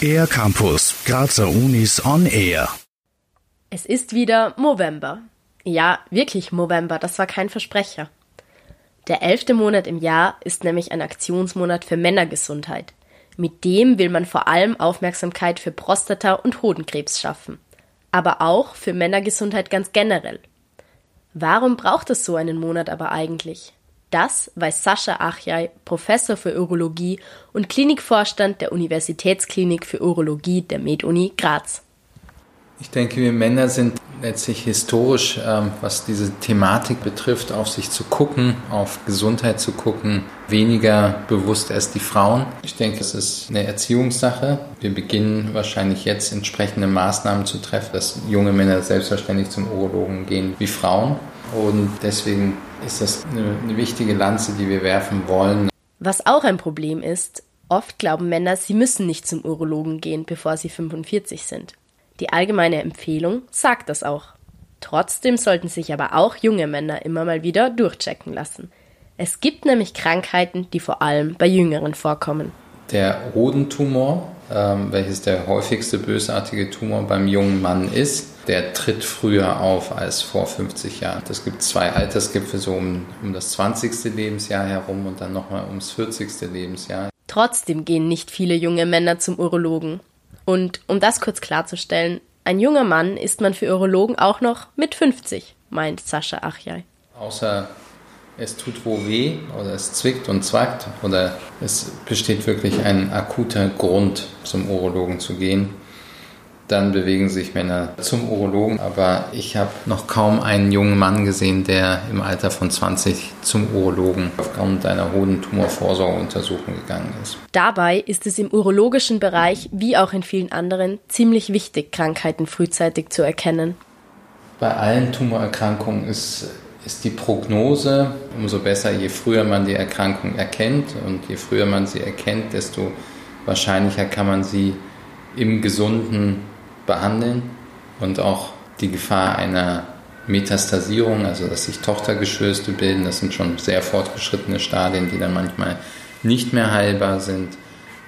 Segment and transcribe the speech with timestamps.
[0.00, 2.68] Air Campus, Grazer Unis on Air.
[3.70, 5.20] Es ist wieder Movember.
[5.64, 8.08] Ja, wirklich Movember, das war kein Versprecher.
[9.08, 12.94] Der elfte Monat im Jahr ist nämlich ein Aktionsmonat für Männergesundheit.
[13.36, 17.58] Mit dem will man vor allem Aufmerksamkeit für Prostata- und Hodenkrebs schaffen.
[18.12, 20.40] Aber auch für Männergesundheit ganz generell.
[21.34, 23.74] Warum braucht es so einen Monat aber eigentlich?
[24.10, 27.18] Das weiß Sascha Achjai, Professor für Urologie
[27.52, 31.82] und Klinikvorstand der Universitätsklinik für Urologie der MedUni Graz.
[32.78, 38.04] Ich denke, wir Männer sind letztlich historisch, ähm, was diese Thematik betrifft, auf sich zu
[38.04, 42.44] gucken, auf Gesundheit zu gucken, weniger bewusst als die Frauen.
[42.62, 44.58] Ich denke, es ist eine Erziehungssache.
[44.80, 50.54] Wir beginnen wahrscheinlich jetzt entsprechende Maßnahmen zu treffen, dass junge Männer selbstverständlich zum Urologen gehen
[50.58, 51.16] wie Frauen.
[51.54, 55.68] Und deswegen ist das eine, eine wichtige Lanze, die wir werfen wollen.
[55.98, 60.56] Was auch ein Problem ist, oft glauben Männer, sie müssen nicht zum Urologen gehen, bevor
[60.56, 61.74] sie 45 sind.
[62.20, 64.28] Die allgemeine Empfehlung sagt das auch.
[64.80, 68.70] Trotzdem sollten sich aber auch junge Männer immer mal wieder durchchecken lassen.
[69.18, 72.52] Es gibt nämlich Krankheiten, die vor allem bei Jüngeren vorkommen.
[72.92, 79.60] Der Hodentumor, ähm, welches der häufigste bösartige Tumor beim jungen Mann ist, der tritt früher
[79.60, 81.22] auf als vor 50 Jahren.
[81.28, 84.14] Es gibt zwei Altersgipfel so um, um das 20.
[84.14, 86.52] Lebensjahr herum und dann nochmal ums 40.
[86.52, 87.10] Lebensjahr.
[87.26, 90.00] Trotzdem gehen nicht viele junge Männer zum Urologen.
[90.44, 94.94] Und um das kurz klarzustellen, ein junger Mann ist man für Urologen auch noch mit
[94.94, 96.84] 50, meint Sascha Achjai.
[97.18, 97.68] Außer
[98.38, 103.68] es tut wo weh oder es zwickt und zwackt oder es besteht wirklich ein akuter
[103.70, 105.70] Grund, zum Urologen zu gehen
[106.68, 108.80] dann bewegen sich Männer zum Urologen.
[108.80, 113.74] Aber ich habe noch kaum einen jungen Mann gesehen, der im Alter von 20 zum
[113.74, 117.38] Urologen aufgrund einer Hodentumorvorsorgeuntersuchung gegangen ist.
[117.52, 123.10] Dabei ist es im urologischen Bereich, wie auch in vielen anderen, ziemlich wichtig, Krankheiten frühzeitig
[123.10, 123.76] zu erkennen.
[124.58, 126.48] Bei allen Tumorerkrankungen ist
[126.86, 130.94] ist die Prognose umso besser, je früher man die Erkrankung erkennt.
[131.04, 132.92] Und je früher man sie erkennt, desto
[133.44, 134.74] wahrscheinlicher kann man sie
[135.36, 136.40] im gesunden
[136.86, 137.50] behandeln
[138.00, 139.84] und auch die Gefahr einer
[140.26, 145.78] Metastasierung, also dass sich Tochtergeschwürste bilden, das sind schon sehr fortgeschrittene Stadien, die dann manchmal
[146.22, 147.56] nicht mehr heilbar sind,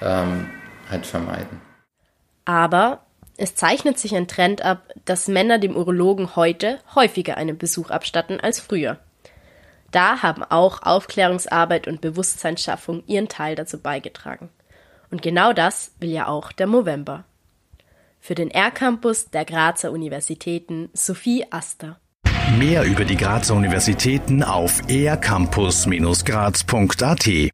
[0.01, 0.49] ähm,
[0.89, 1.61] halt vermeiden.
[2.45, 3.01] Aber
[3.37, 8.39] es zeichnet sich ein Trend ab, dass Männer dem Urologen heute häufiger einen Besuch abstatten
[8.39, 8.97] als früher.
[9.91, 14.49] Da haben auch Aufklärungsarbeit und Bewusstseinsschaffung ihren Teil dazu beigetragen.
[15.09, 17.23] Und genau das will ja auch der Movember.
[18.19, 21.99] Für den R-Campus der Grazer Universitäten Sophie Aster.
[22.57, 27.27] Mehr über die Grazer Universitäten auf ercampus-graz.at